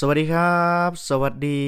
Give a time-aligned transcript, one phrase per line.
[0.00, 1.58] สวัสดีครับ สวัสดี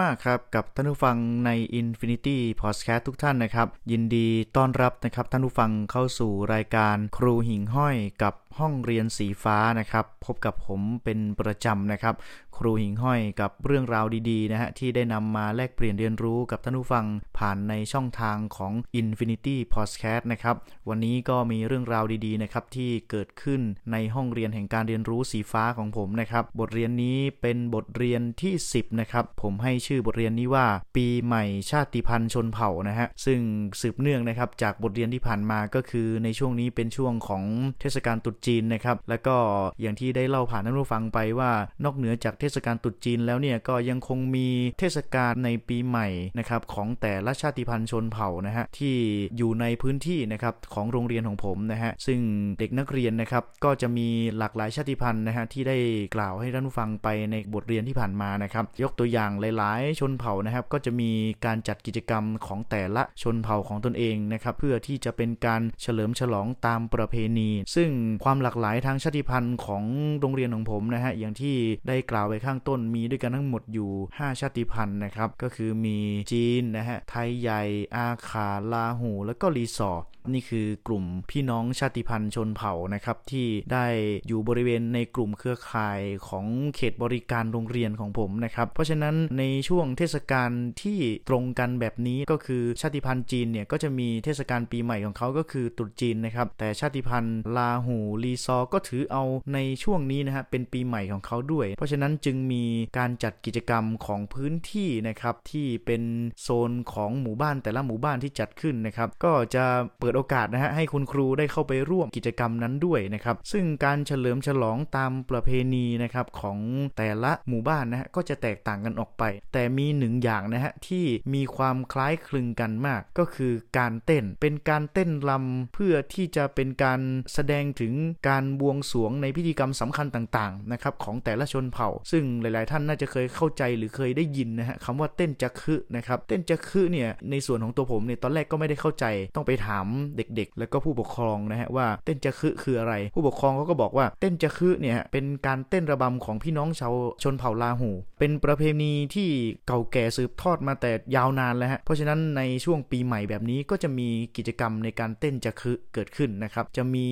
[0.00, 1.50] มาก ๆ ครับ กับท่านผู้ฟังใน
[1.80, 12.14] Infinity Podcast ทุกท่านนะครับ ยินดีต้อนรับนะครับท่านผู้ฟังเข้าสู่รายการครูหิ่งห้อยกับ ห้องเรียนสีฟ้านะครับ พบกับผมเป็นประจำนะครับ
[12.56, 17.06] ครูหิ่งห้อยกับเรื่องราวดีๆนะฮะที่ได้นำมาแลกเปลี่ยนเรียนรู้กับท่านผู้ฟัง
[17.38, 20.56] ผ่านในช่องทางของ Infinity Podcast นะครับ
[20.88, 23.60] วันนี้ก็มีเรื่องราวดีๆนะครับที่เกิดขึ้น
[23.92, 33.40] ในห้องเรียนแห่งการเรียนรู้สีฟ้าของผมนะครับ บทเรียนนี้เป็นบทเรียนที่ 10นะครับผมให้ชื่อบทเรียนนี้ว่า ปีใหม่ชาติพันธุ์ชนเผ่านะฮะซึ่ง
[33.80, 37.44] สืบเนื่องนะครับจากบทเรียนที่ผ่านมาก็คือในช่วงนี้เป็นช่วงของ
[37.80, 39.36] เทศกาลตรุษจีนนะครับ แล้วก็
[39.80, 41.50] อย่างที่ได้เล่าผ่านท่านผู้ฟังไปว่า
[41.84, 44.48] นอกเหนือจากเทศกาลตรุษจีนแล้วเนี่ยก็ยังคงมี
[44.78, 46.08] เทศกาลในปีใหม่
[46.38, 48.96] นะครับของแต่ละชาติพันธุ์ชนเผ่านะฮะที่
[49.36, 52.20] อยู่ในพื้นที่นะครับของโรงเรียนของผมนะฮะซึ่ง
[52.58, 54.08] เด็กนักเรียนนะครับก็จะมี
[54.38, 55.76] หลากหลายชาติพันธุ์นะฮะที่ได้
[56.16, 61.10] กล่าวให้ท่านผู้ฟังไปในบทเรียนที่ผ่านมานะครับยกตัวอย่างหลาย ๆ ชนเผ่านะครับก็จะมี
[61.44, 67.90] การจัดกิจกรรมของแต่ละชนเผ่าของตนเองนะครับเพื่อที่จะเป็นการเฉลิมฉลองตามประเพณี ซึ่ง
[68.24, 69.84] ความความหลากหลายทางชาติพันธุ์ของ
[70.20, 71.56] โรงเรียนของผมนะฮะอย่างที่
[71.88, 75.98] ได้กล่าวไปข้างต้นมีด้วยกันทั้งหมดอยู่ 5 ชาติพันธุ์นะครับก็คือมี
[76.32, 77.62] จีนนะฮะไทยใหญ่
[77.96, 83.86] อาขาลาหู แล้วก็รีสอร์นี่คือกลุ่มพี่น้องชาติพันธุ์ชนเผ่านะครับที่ได้
[84.26, 90.50] อยู่บริเวณในกลุ่มเครือข่ายของเขตบริการโรงเรียนของผมนะครับเพราะฉะนั้นในช่วงเทศกาล
[90.82, 90.98] ที่
[91.28, 99.24] ตรงกันแบบนี้ก็คือชาติพันธุ์จีนเนี่ยก็จะมีเทศกาลปีใหม่ของเขาก็คือตรุษจีนนะครับแต่ชาติพันธุ์ลาหูลีซอก็ถือเอา
[99.54, 102.64] ในช่วงนี้นะฮะเป็นปีใหม่ของเขาด้วย เพราะฉะนั้นจึงมี
[102.98, 106.02] การจัดกิจกรรมของพื้นที่นะครับที่เป็น
[106.42, 109.64] โซนของหมู่บ้านแต่ละหมู่บ้านที่จัดขึ้นนะครับก็จะ
[110.00, 116.58] เปิดโอกาสนะฮะให้คุณครูได้เข้าไปร่วมกิจกรรมนั้นด้วยนะครับซึ่งการเฉลิมฉลองตามประเพณีนะครับของ
[116.96, 127.00] แต่ละหมู่บ้านนะฮะก็จะแตกต่างกันออกไป แต่มีหนึ่งอย่างนะฮะที่มีความคล้ายคลึงกันมากก็คือการเต้นเป็นการเต้นรำเพื่อที่จะเป็นการ
[127.34, 127.92] แสดงถึง
[128.28, 139.04] การบวงสรวงในพิธีกรรมสำคัญต่างๆนะครับของแต่ละชนเผ่า ซึ่งหลาย ๆ ท่านน่าจะเคยเข้าใจหรือเคยได้ยินนะฮะคำว่าเต้นจักคือนะครับเต้นจักคือเนี่ยในส่วนของตัวผมเนี่ยตอนแรกก็ไม่ได้เข้าใจ
[139.36, 139.86] ต้องไปถาม
[140.16, 149.28] เด็ก ๆ แล้วก็ผู้ปกครองนะฮะว่าเต้นจะคือคืออะไร ผู้ปกครองเขาก็บอกว่าเต้นจะคือเนี่ยเป็นการเต้นระบำของพี่น้องชาวชนเผ่าลาหู เป็นประเพณีที่
[149.66, 157.06] เก่าแก่สืบทอดมาแต่ยาวนานแล้วฮะเพราะฉะนั้นในช่วงปีใหม่แบบนี้ก็จะมีกิจกรรมในการเต้นจะคือเกิดขึ้นนะครับจะมี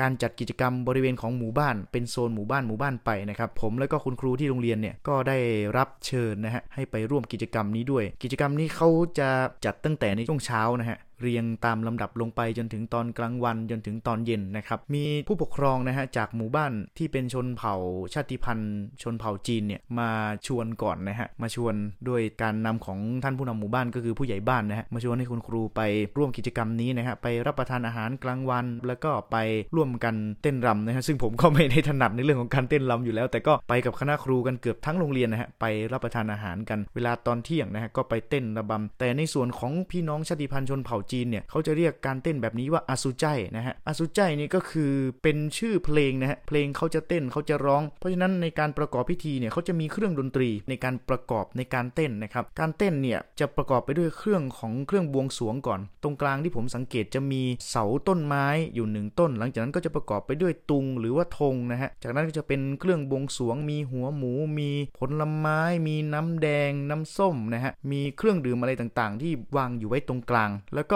[0.00, 5.38] การจัดกิจกรรมบริเวณของหมู่บ้าน เป็นโซนหมู่บ้านหมู่บ้านไปนะครับ ผมแล้วก็คุณครูที่โรงเรียนเนี่ยก็ได้
[5.76, 8.88] รับเชิญนะฮะให้ไปร่วมกิจกรรมนี้ด้วย กิจกรรมนี้เขา
[9.18, 9.28] จะ
[9.64, 17.74] จัดตั้งแต่ในช่วงเช้านะฮะ เรียงตามลำดับลงไปจนถึงตอนกลางวันจนถึงตอนเย็นนะครับ มีผู้ปกครองนะฮะจากหมู่บ้านที่เป็นชนเผ่า
[18.14, 20.10] ชาติพันธุ์ ชนเผ่าจีนเนี่ยมา
[20.46, 21.74] ชวนก่อนนะฮะมาชวน
[22.08, 25.80] ด้วยการนำของท่านผู้นำหมู่บ้านก็คือผู้ใหญ่บ้านนะฮะมาชวนให้คุณครูไป
[26.16, 29.36] ร่วมกิจกรรมนี้นะฮะไปรับประทานอาหารกลางวัน แล้วก็ไป
[29.76, 43.24] ร่วมกันเต้นรำนะฮะซึ่งผมก็ไม่ได้ถนัดในเรื่องของการเต้นรำอยู่แล้ว แต่ก็ไปกับคณะครูกันเกือบทั้งโรงเรียนนะฮะไปรับประทานอาหารกันเวลาตอนเที่ยงนะฮะก็ไปเต้นระบำแต่ในส่วนของพี่น้องชาติพันธุ์ชนเผ่าจีนเนี่ยเขาจะเรียกการเต้นแบบนี้ว่าอาซูใจ
[43.56, 70.94] นะฮะอาซูใจนี่ก็คือเป็นชื่อเพลงนะฮะเพลงเขาจะเต้นเขาจะร้อง เพราะฉะนั้นในการประกอบพิธีเนี่ยเขาจะมีเครื่องดนตรีในการประกอบในการเต้นนะครับการเต้นเนี่ยจะประกอบไปด้วยเครื่องของเครื่องบวงสวงก่อน ตรงกลางที่ผมสังเกตจะมีเสาต้นไม้อยู่หนึ่งต้น หลังจากนั้นก็จะประกอบไปด้วยตุงหรือว่าธงนะฮะจากนั้นก็จะเป็นเครื่องบวงสวง มีหัวหมู มีผลไม้ มีน้ำแดงน้ำส้มนะฮะมีเครื่องดื่มอะไรต่างๆ ที่วางอยู่ไว้ตรงกลาง แล้วก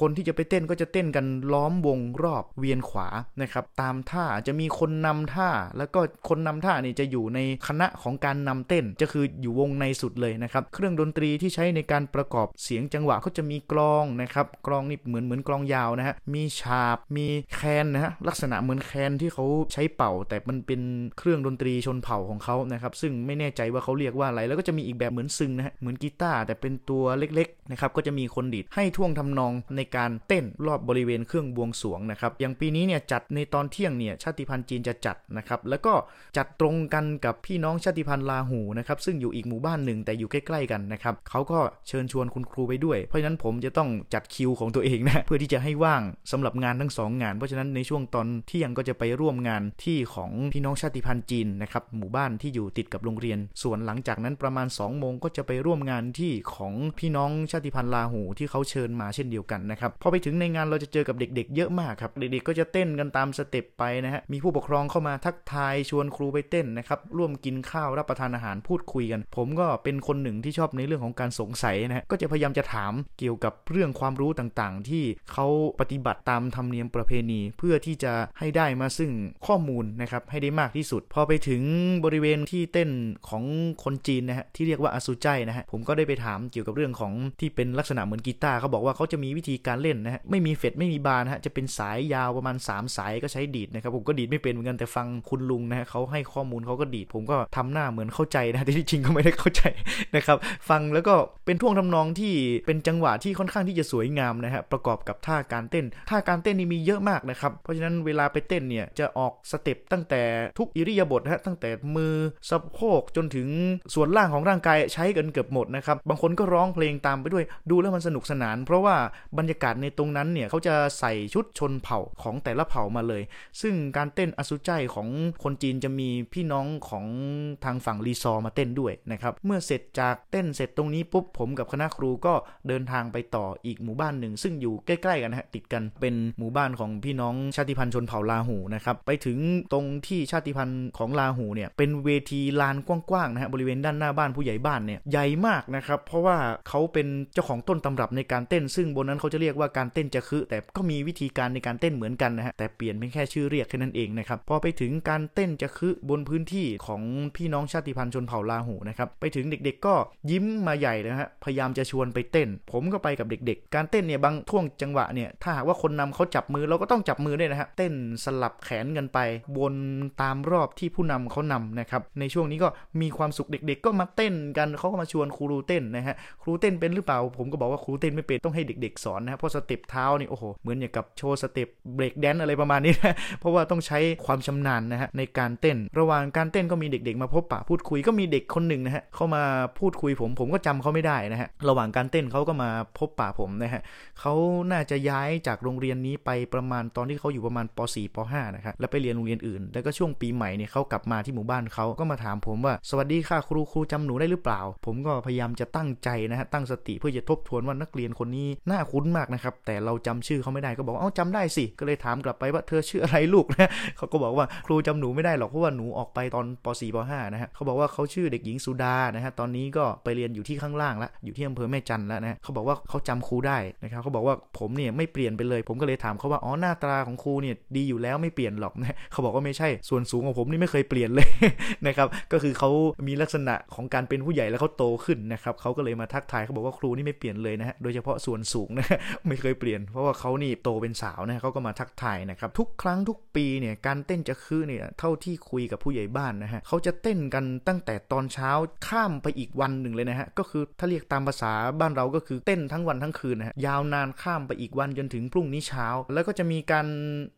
[0.00, 3.08] คนที่จะไปเต้นก็จะเต้นกันล้อมวงรอบเวียนขวา
[3.42, 20.80] นะครับตามท่าจะมีคนนำท่า แล้วก็คนนำท่านี่จะอยู่ในคณะของการนำเต้นจะคืออยู่วงในสุดเลยนะครับเครื่องดนตรีที่ใช้ในการประกอบเสียงจังหวะเขาจะมีกลองนะครับกลองนี่เหมือนเหมือนกลองยาวนะฮะมีฉาบมีแคนนะฮะลักษณะเหมือนแคนที่เขาใช้เป่า แต่มันเป็น
[21.18, 35.92] เครื่องดนตรีชนเผ่าของเขานะครับซึ่งไม่แน่ใจว่าเขาเรียกว่าอะไรแล้วก็จะมีอีกแบบเหมือนซึงนะฮะเหมือนกีตาร์แต่เป็นตัวเล็กๆนะครับก็จะมีคนดีดให้ท่วงทำนองในการเต้นรอบบริเวณเครื่องบวงสวงนะครับอย่างปีนี้เนี่ยจัดในตอนเที่ยงเนี่ยชาติพันธุ์จีนจะจัดนะครับแล้วก็
[36.36, 41.58] จัดตรงกันกับพี่น้องชาติพันธุ์ลาหูนะครับซึ่งอยู่อีกหมู่บ้านหนึ่งแต่อยู่ใกล้ๆกันนะครับเขาก็
[41.88, 46.02] เชิญชวนคุณครูไปด้วย เพราะฉะนั้นผมจะต้องจัดคิวของตัวเองนะเพื่อที่จะให้ว่าง
[46.32, 75.46] สำหรับงานทั้ง2งาน เพราะฉะนั้นในช่วงตอนเที่ยงก็จะไปร่วมงานที่ของพี่น้องชาติพันธุ์จีนนะครับหมู่บ้านที่อยู่ติดกับโรงเรียน ส่วนหลังจากนั้นประมาณ2โมงก็จะไปร่วมงานที่ของพี่น้องชาติพันธุ์ลาหูที่เขาเชิญมาเช่นเดียวกันนะครับพอไปถึงในงานเราจะเจอกับเด็ก ๆ เยอะมากครับเด็กๆก็จะเต้นกันตามสเต็ปไปนะฮะมีผู้ปกครองเข้ามาทักทายชวนครูไปเต้นนะครับร่วมกินข้าวรับประทานอาหารพูดคุยกัน ผมก็เป็นคนหนึ่งที่ชอบในเรื่องของการสงสัยนะฮะก็จะพยายามจะถามเกี่ยวกับเรื่องความรู้ต่างๆ ที่เขา
[75.80, 79.12] ปฏิบัติตามธรรมเนียมประเพณี เพื่อที่จะให้ได้มาซึ่ง
[79.46, 81.62] ข้อมูลนะครับให้ได้มากที่สุด พอไปถึง
[82.04, 82.90] บริเวณที่เต้น
[83.28, 83.44] ของ
[83.84, 99.62] คนจีนนะฮะที่เรียกว่าอาซูใจนะฮะผมก็ได้ไปถามเกี่ยวกับเรื่องของที่เป็นลักษณะเหมือนกีตาร์เขาบอกว่าเขาจะมีวิธีการเล่นนะฮะไม่มีเฟดไม่มีบานฮะจะเป็นสายยาวประมาณ 3 สายก็ใช้ดีดนะครับผมก็ดีดไม่เป็นเหมือนกันแต่ฟังคุณลุงนะฮะเขาให้ข้อมูลเขาก็ดีดผมก็ทำหน้าเหมือนเข้าใจนะแต่ที่จริงก็ไม่ได้เข้าใจ
[100.16, 100.36] นะครับ
[100.68, 101.14] ฟังแล้วก็
[101.46, 102.34] เป็นท่วงทำนองที่
[102.66, 110.22] เป็นจังหวะที่ค่อนข้างที่จะสวยงามนะฮะประกอบกับท่าการเต้น ท่าการเต้นนี่มีเยอะมากนะครับเพราะฉะนั้นเวลาไปเต้นเนี่ยจะออกสเต็ปตั้งแต่
[110.58, 112.14] ทุกอิริยาบถฮะตั้งแต่มือ
[112.50, 113.48] สะโพกจนถึง
[113.94, 118.96] ส่วนล่างของร่างกายใช้กันเกือบหมดนะครับบางคนก็ร้องเพลงตามไปด้วยดูแล้วมันสนุกสนาน เพราะว่า
[119.38, 123.22] บรรยากาศในตรงนั้นเนี่ยเขาจะใส่ชุดชนเผ่าของแต่ละเผ่ามาเลย
[123.60, 125.08] ซึ่งการเต้นอสุใจของ
[125.42, 127.06] คนจีนจะมีพี่น้องของ
[127.64, 132.34] ทางฝั่งรีซอมาเต้นด้วยนะครับ เมื่อเสร็จจากเต้นเสร็จตรงนี้ปุ๊บผมกับคณะครูก็
[132.68, 139.38] เดินทางไปต่ออีกหมู่บ้านหนึ่ง ซึ่งอยู่ใกล้ๆกันฮะติดกันเป็นหมู่บ้านของพี่น้องชาติพันธุ์ชนเผ่าลาหูนะครับไปถึง
[139.72, 146.36] ตรงที่ชาติพันธุ์ของลาหูเนี่ยเป็นเวทีลานกว้างๆนะฮะบริเวณด้านหน้าบ้านผู้ใหญ่บ้านเนี่ยใหญ่มากนะครับเพราะว่า
[146.68, 157.02] เขาเป็นเจ้าของต้นตำรับในการเต้นซึ่งบนนั้นเขาจะเรียกว่าการเต้นจะคือแต่ก็มีวิธีการในการเต้นเหมือนกันนะฮะแต่เปลี่ยนเป็นแค่ชื่อเรียกแค่นั้นเองนะครับพอไปถึงการเต้นจะคือบนพื้นที่ของ
[157.36, 159.94] พี่น้องชาติพันธุ์ชนเผ่าลาหูนะครับไปถึงเด็กๆ ก็
[160.30, 167.92] ยิ้มมาใหญ่นะฮะพยายามจะชวนไปเต้น ผมก็ไปกับเด็กๆ การเต้นเนี่ยบางท่วงจังหวะเนี่ยถ้าหากว่าคนนำเขาจับมือเราก็ต้องจับมือด้วยนะฮะเต้น
[168.24, 169.18] สลับแขนกันไป
[169.58, 169.74] วน
[170.22, 172.68] ตามรอบที่ผู้นำเขานำนะครับในช่วงนี้ก็
[173.00, 189.42] มีความสุขเด็ก ๆ ก็มาเต้นกันเขาก็มาชวนครูเต้นนะฮะครูเต้นเป็นหรือเปล่า ผมก็บอกว่าครูเต้นไม่เป็นต้องให้เด็กๆ สอนนะเพราะสเต็ปเท้านี่โอ้โหเหมือนอย่างกับโชว์สเต็ปเบรกแดนอะไรประมาณนี้นะเพราะว่าต้องใช้ความชำนาญนะฮะในการเต้น ระหว่างการเต้นก็มีเด็ก ๆ มาพบปะพูดคุยก็มีเด็กคนหนึ่งนะฮะเข้ามา
[189.78, 193.82] พูดคุยผมผมก็จำเขาไม่ได้นะฮะระหว่างการเต้นเขาก็มาพบปะผมนะฮะ
[194.20, 194.34] เขา
[194.70, 231.28] น่าจะย้ายจากโรงเรียนนี้ไปประมาณตอนที่เขาอยู่ประมาณป .4 ป .5 นะครับแล้วไปเรียนโรงเรียนอื่น แล้วก็ช่วงปีใหม่เนี่ยเขากลับมาที่หมู่บ้านเขาก็มาถามผมว่าสวัสดีค่ะครูครูจำหนูได้หรือเปล่า ผมก็พยายามจะตั้งใจนะฮะตั้งสติเพื่อจะทบทวนว่านักเรียนคนนี้น่าคุ้นมากนะครับ แต่เราจำชื่อเขาไม่ได้ก็บอกเอ้าจำได้สิ ก็เลยถามกลับไปว่าเธอชื่ออะไรลูกนะเขาก็บอกว่าครูจำหนูไม่ได้หรอกเพราะว่าหนูออกไปตอนป .4 ป .5 นะฮะเขาบอกว่าเขาชื่อเด็กหญิงสุดานะฮะตอนนี้ก็ไปเรียนอยู่ที่ข้างล่างละอยู่ที่อำเภอแม่จันแล้วนะเขาบอกว่าเขาจำครูได้นะครับเขาบอกว่าผมเนี่ยไม่เปลี่ยนไปเลย ผมก็เลยถามเขาว่าอ๋อหน้าตาของครูเนี่ยดีอยู่แล้วไม่เปลี่ยนหรอกนะเขาบอกว่าไม่ใช่ส่วนสูงของผมนี่ไม่เคยเปลี่ยนเลย
[231.86, 232.70] นะครับก็คือเขา
[233.06, 238.86] มีลักษณะของการเป็นผู้ใหญ่แล้วเขาโตขึ้นนะครับเขาก็เลยมาทักทายเขาบอกว่าครูนี่ไม่เปลี่ยนเลยนะฮะโดยเฉพาะส่วนสูงนะ
[239.26, 248.50] ไม่เคยเปลี่ยนเพราะว่าเขานี่โตเป็นสาวนะเขาก็มาทักทายนะครับทุกครั้งทุกปีเนี่ยการเต้นจะคือเนี่ยเท่าที่คุยกับผู้ใหญ่บ้านนะฮะเขาจะเต้นกันตั้งแต่ตอนเช้า
[248.88, 256.86] ข้ามไปอีกวันหนึ่งเลยนะฮะก็คือถ้าเรียกตามภาษาบ้านเราก็คือเต้นทั้งวันทั้งคืนนะฮะยาวนานข้ามไปอีกวันจนถึงพรุ่งนี้เช้า แล้วก็จะมีการ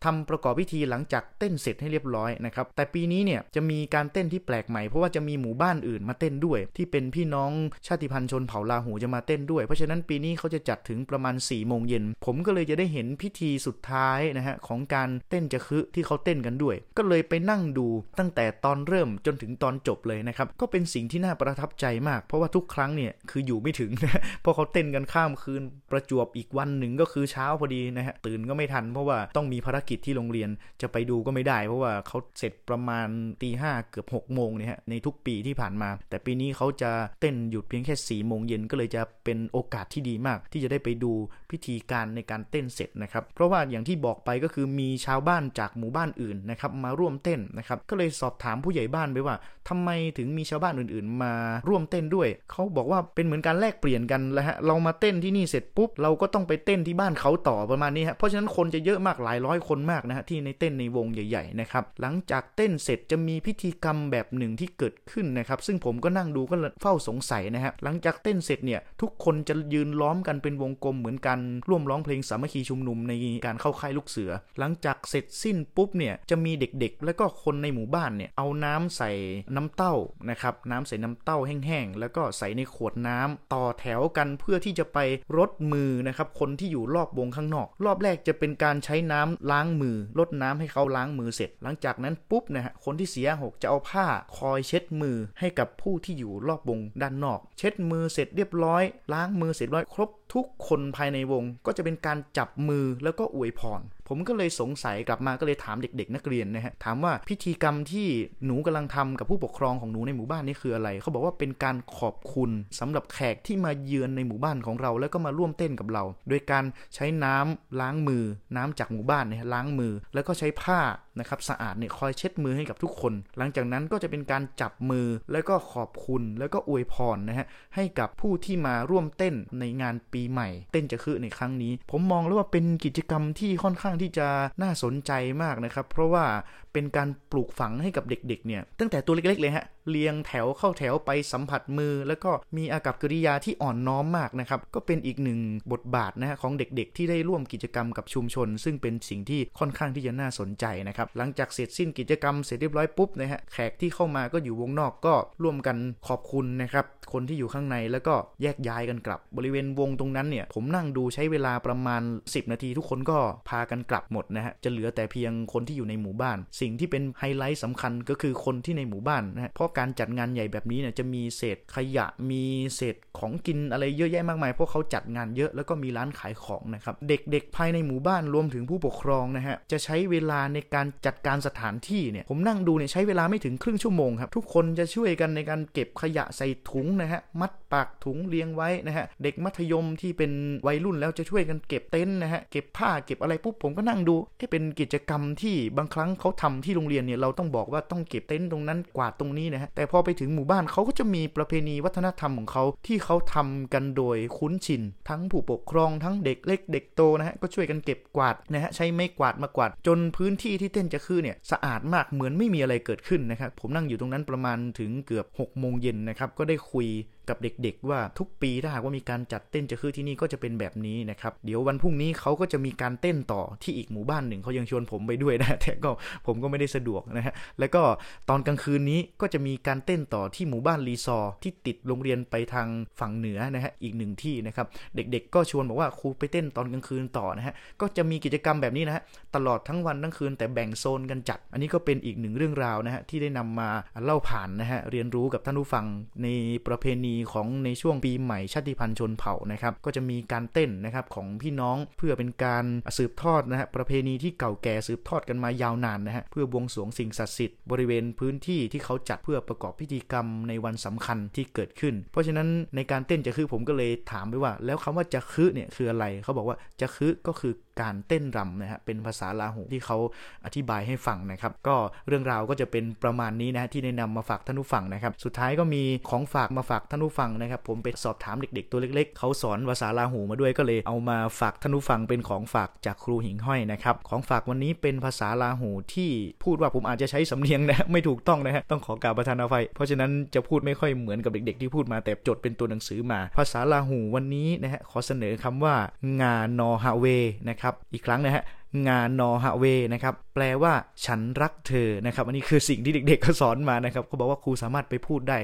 [0.04, 7.50] ทำประกอบพิธีหลังจากเต้นเสร็จให้เรียบร้อยนะครับแต่ปีนี้เนี่ยจะมีการเต้นที่แปลกใหม่เพราะว่าจะมีหมู่บ้านอื่นมาเต้นด้วย ที่เป็นพี่น้อง
[7.86, 17.86] ชาติพันธุ์ชนเผ่าลาหูจะมาเต้นด้วย เพราะฉะนั้นปีนี้เขาจะจัดถึงประมาณ4ี่โมงเย็นผมก็เลยจะได้เห็นพิธีสุดท้ายนะฮะของการเต้นจะคือที่เขาเต้นกันด้วย ก็เลยไปนั่งดู
[18.18, 30.50] ตั้งแต่ตอนเริ่มจนถึงตอนจบเลยนะครับก็เป็นสิ่งที่น่าประทับใจมาก เพราะว่าทุกครั้งเนี่ยคืออยู่ไม่ถึงนะเพราะเขาเต้นกันข้ามคืนประจวบอีกวันหนึ่งก็คือเช้าพอดีนะฮะตื่นก็ไม่ทัน เพราะว่าต้องมีภารกิจที่โรงเรียน
[30.82, 33.08] จะไปดูก็ไม่ได้ เพราะว่าเขาเสร็จประมาณ
[33.42, 36.90] ตีห้าเกือบ6กโมงเนี่ยฮะในทุกปีที่ผ่านมา แต่ปีนี้เขาจะ
[37.20, 41.12] เต้นหยุดเพียงแค่4ี่โมงเย็นก็เลยจะเป็นโอกาสที่ดีมาก ที่จะได้ไปดู
[41.50, 49.36] พิธีการในการเต้นเสร็จนะครับ เพราะว่าอย่างที่บอกไปก็คือมีชาวบ้านจากหมู่บ้านอื่นนะครับมาร่วมเต้นนะครับ ก็เลยสอบถามผู้ใหญ่บ้านไปว่า
[49.68, 51.32] ทำไมถึงมีชาวบ้านอื่นๆ มา
[51.68, 71.38] ร่วมเต้นด้วย เขาบอกว่าเป็นเหมือนการแลกเปลี่ยนกันแล้วฮะ เรามาเต้นที่นี่เสร็จปุ๊บ เราก็ต้องไปเต้นที่บ้านเขาต่อประมาณนี้ฮะ เพราะฉะนั้นคนจะเยอะมากหลายร้อยคนมากนะฮะที่ในเต้นในวงใหญ่ๆนะครับ หลังจากเต้นเสร็จจะมีพิธีกรรมแบบหนึ่งที่เกิดขึ้นนะครับ ซึ่งผมก็นั่งดูก็เฝ้าสงสัยนะฮะ หลังจากเต้นเสร็จเนี่ยทุกคนจะยืนล้อมกันเป็นวงกลมเหมือนกัน
[71.68, 73.12] ร่วมร้องเพลงสามัคคีชุมนุมใน
[73.46, 79.10] การเข้าค่ายลูกเสือ หลังจากเสร็จสิ้นปุ๊บเนี่ยจะมีเด็กๆ และก็คนในหมู่บ้านเนี่ยเอาน้ำใส่
[79.56, 79.94] น้ำเต้า
[80.30, 84.98] นะครับน้ำใส่น้ำเต้าแห้งๆแล้วก็ใส่ในขวดน้ำต่อแถวกันเพื่อที่จะไป
[85.36, 94.06] รดมือนะครับคนที่อยู่รอบวงข้างนอก รอบแรกจะเป็นการใช้น้ำล้างมือลดน้ำให้เขาล้างมือเสร็จ หลังจากนั้นปุ๊บนะฮะคนที่เสียหกจะเอาผ้า
[94.36, 98.82] คอยเช็ดมือให้กับผู้ที่อยู่รอบวงด้านนอก เช็ดมือเสร็จเรียบร้อย
[99.12, 108.08] ล้างมือเสร็จร้อยครบทุกคนภายในวงก็จะเป็นการจับมือแล้วก็อวยพรผมก็เลยสงสัยกลับมาก็เลยถามเด็ก ๆ นักเรียนนะฮะถามว่าพิธีกรรมที่
[108.46, 118.24] หนูกำลังทำกับผู้ปกครองของหนูในหมู่บ้านนี่คืออะไร เขาบอกว่าเป็นการขอบคุณสำหรับแขกที่มาเยือนในหมู่บ้านของเรา แล้วก็มาร่วมเต้นกับเรา โดยการใช้น้ำล้างมือ
[118.56, 120.80] น้ำจากหมู่บ้านเนี่ยล้างมือ แล้วก็ใช้ผ้า
[121.18, 134.28] นะครับสะอาดเนี่ยคอยเช็ดมือให้กับทุกคน หลังจากนั้นก็จะเป็นการจับมือแล้วก็ขอบคุณแล้วก็อวยพรนะฮะให้กับผู้ที่มาร่วมเต้นในงานปีใหม่ เต้นจะคือในครั้งนี้ ผมมองแล้วว่าเป็นกิจกรรมที่ค่อนข้างที่จะ
[134.62, 136.24] น่าสนใจมากนะครับ เพราะว่า
[136.72, 145.40] เป็นการปลูกฝังให้กับเด็กๆเนี่ยตั้งแต่ตัวเล็กๆเลยฮะเรียงแถวเข้าแถวไปสัมผัสมือ แล้วก็มีอากับกิริยาที่อ่อนน้อมมากนะครับก็เป็นอีกหนึ่ง
[145.72, 155.76] บทบาทนะฮะของเด็กๆ ที่ได้ร่วมกิจกรรมกับชุมชน ซึ่งเป็นสิ่งที่ค่อนข้างที่จะน่าสนใจนะครับหลังจากเสร็จสิ้นกิจกรรมเสร็จเรียบร้อยปุ๊บนะฮะแขกที่เข้ามาก็อยู่วงนอกก็ร่วมกัน
[156.08, 172.42] ขอบคุณนะครับคนที่อยู่ข้างในแล้วก็แยกย้ายกันกลับบริเวณวงตรงนั้นเนี่ยผมนั่งดูใช้เวลาประมาณ 10 นาที ทุกคนก็พากันกลับหมดนะฮะจะเหลือแต่เพียงคนที่อยู่ในหมู่บ้านสิ่งที่เป็นไฮไลท์สำคัญก็คือคนที่ในหมู่บ้านนะเพราะการจัดงานใหญ่แบบนี้เนี่ยจะมีเศษขยะมี
[172.76, 190.32] เศษของกินอะไรเยอะแยะมากมายเพราะเขาจัดงานเยอะแล้วก็มีร้านขายของนะครับเด็กๆ ภายในหมู่บ้านรวมถึงผู้ปกครองนะฮะจะใช้เวลาในการจัดการสถานที่เนี่ยผมนั่งดูเนี่ยใช้เวลาไม่ถึงครึ่งชั่วโมงครับทุกคนจะช่วยกันในการเก็บขยะใส่ถุงนะฮะมัดปากถุงเรียงไว้นะฮะเด็กมัธยมที่เป็น
[190.66, 216.88] วัยรุ่นแล้วจะช่วยกันเก็บเต็นท์นะฮะเก็บผ้าเก็บอะไรปุ๊บผมก็นั่งดูเอ๊ะเป็นกิจกรรมที่บางครั้งเขาทำที่โรงเรียนเนี่ยเราต้องบอกว่าต้องเก็บเต็นท์ตรงนั้นกวาดตรงนี้นะฮะแต่พอไปถึงหมู่บ้านเขาก็จะมีประเพณีวัฒนธรรมของเขาที่เขาทำกันโดยคุ้นชิน ทั้งผู้ปกครองทั้งเด็กเล็กเด็กโตนะฮะก็ช่วยกันเก็บกวาดนะฮะใช้ไม้กวาดมากวาด จนพื้นที่ที่เต้นจะคือเนี่ยสะอาดมากเหมือนไม่มีอะไรเกิดขึ้นนะครับผมนั่งอยู่ตรงนั้นประมาณถึงเกือบ6โมงเย็นนะครับก็ได้คุย
[217.30, 225.90] กับเด็กๆ ว่าทุกปีถ้าหากว่ามีการจัดเต้นจะคือที่นี่ก็จะเป็นแบบนี้นะครับเดี๋ยววันพรุ่งนี้เขาก็จะมีการเต้นต่อที่อีกหมู่บ้านหนึ่งเขายังชวนผมไปด้วยนะแต่ก็
[226.26, 227.82] ผมก็ไม่ได้สะดวกนะฮะ แล้วก็
[228.28, 232.66] ตอนกลางคืนนี้ก็จะมีการเต้นต่อที่หมู่บ้านรีซอร์ที่ติดโรงเรียนไปทาง
[233.00, 239.02] ฝั่งเหนือนะฮะอีกหนึ่งที่นะครับ เด็กๆ ก็ชวนบอกว่าครูไปเต้นตอนกลางคืนต่อนะฮะ ก็จะมีกิจกรรมแบบนี้นะฮะ
[239.34, 243.68] ตลอดทั้งวันทั้งคืนแต่แบ่งโซนกันจัด อันนี้ก็เป็นอีกหนึ่งเรื่องราวนะฮะที่ได้นำมา
[244.04, 245.84] เล่าผ่านนะฮะเรียนรู้กับท่านผู้ฟัง
[246.22, 246.28] ใน
[246.66, 252.64] ประเพณีของในช่วงปีใหม่ชาติพันธุ์ชนเผ่านะครับก็จะมีการเต้นนะครับของพี่น้องเพื่อเป็นการ
[252.98, 269.98] สืบทอดนะฮะประเพณีที่เก่าแก่สืบทอดกันมายาวนานนะฮะเพื่อบวงสรวงสิ่งศักดิ์สิทธิ์บริเวณพื้นที่ที่เขาจัดเพื่อประกอบพิธีกรรมในวันสำคัญที่เกิดขึ้น เพราะฉะนั้นในการเต้นจะคือผมก็เลยถามไปว่า แล้วคำว่าจะคือเนี่ยคืออะไร เขาบอกว่าจะคือก็คือการเต้นรำนะฮะเป็นภาษาลาหูที่เขา
[270.44, 271.76] อธิบายให้ฟังนะครับ ก็
[272.08, 286.10] เรื่องราวก็จะเป็นประมาณนี้นะที่แนะนำมาฝากท่านผู้ฟังนะครับ สุดท้ายก็มีของฝากมาฝากท่านผู้ฟังนะครับ ผมไปสอบถามเด็ก ๆ ตัวเล็ก ๆ เขาสอนภาษาลาหูมาด้วยก็เลยเอามาฝากท่านผู้ฟังเป็นของฝากจากครูหิงห้อยนะครับ ของฝากวันนี้เป็นภาษาลาหูที่
[286.44, 295.74] พูดว่าผมอาจจะใช้สำเนียงนะไม่ถูกต้องนะฮะต้องขอกราบประทานอภัยเพราะฉะนั้นจะพูดไม่ค่อยเหมือนกับเด็ก ๆ ที่พูดมาแต่จดเป็นตัวหนังสือมา ภาษาลาหูวันนี้นะฮะขอเสนอคำว่า
[296.22, 297.06] งานอฮาเว
[297.48, 298.44] นะครับอีกครั้งนะฮะ
[298.88, 300.72] งานนอฮาเวนะครับแปลว่า
[301.06, 305.38] ฉันรักเธอนะครับ อันนี้คือสิ่งที่เด็กๆเขาสอนมานะครับเขาบอกว่าครูสามารถไปพูดได้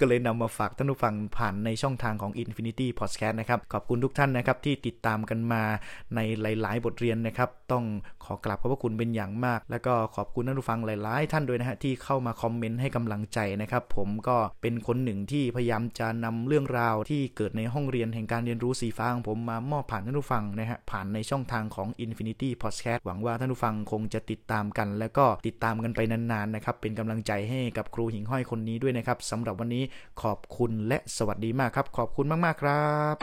[0.00, 5.62] ก็เลยนำมาฝากท่านผู้ฟังผ่านในช่องทางของ Infinity Podcast นะครับ ขอบคุณทุกท่านนะครับที่ติดตามกันมา
[6.14, 7.84] ในหลาย ๆ บทเรียนนะครับ ต้อง
[8.24, 29.84] ขอกราบขอบพระคุณเป็นอย่างมาก แล้วก็ขอบคุณท่านผู้ฟังหลาย ๆ ท่านด้วยนะฮะที่เข้ามาคอมเมนต์ให้กำลังใจนะครับ ผมก็เป็นคนหนึ่งที่พยายามจะนำเรื่องราวที่เกิดในห้องเรียนแห่งการเรียนรู้สีฟ้าของผมมามอบผ่านท่านผู้ฟังนะฮะผ่านในช่องทางของ Infinity Podcast หวังว่าท่านผู้ฟังคงจะติดตามกัน แล้วก็ติดตามกันไปนานๆนะครับ เป็นกำลังใจให้กับครูหิงห้อยคนนี้ด้วยนะครับสำหรับวันนี้
[30.22, 33.14] ขอบคุณและสวัสดีมากครับ ขอบคุณมากๆครับ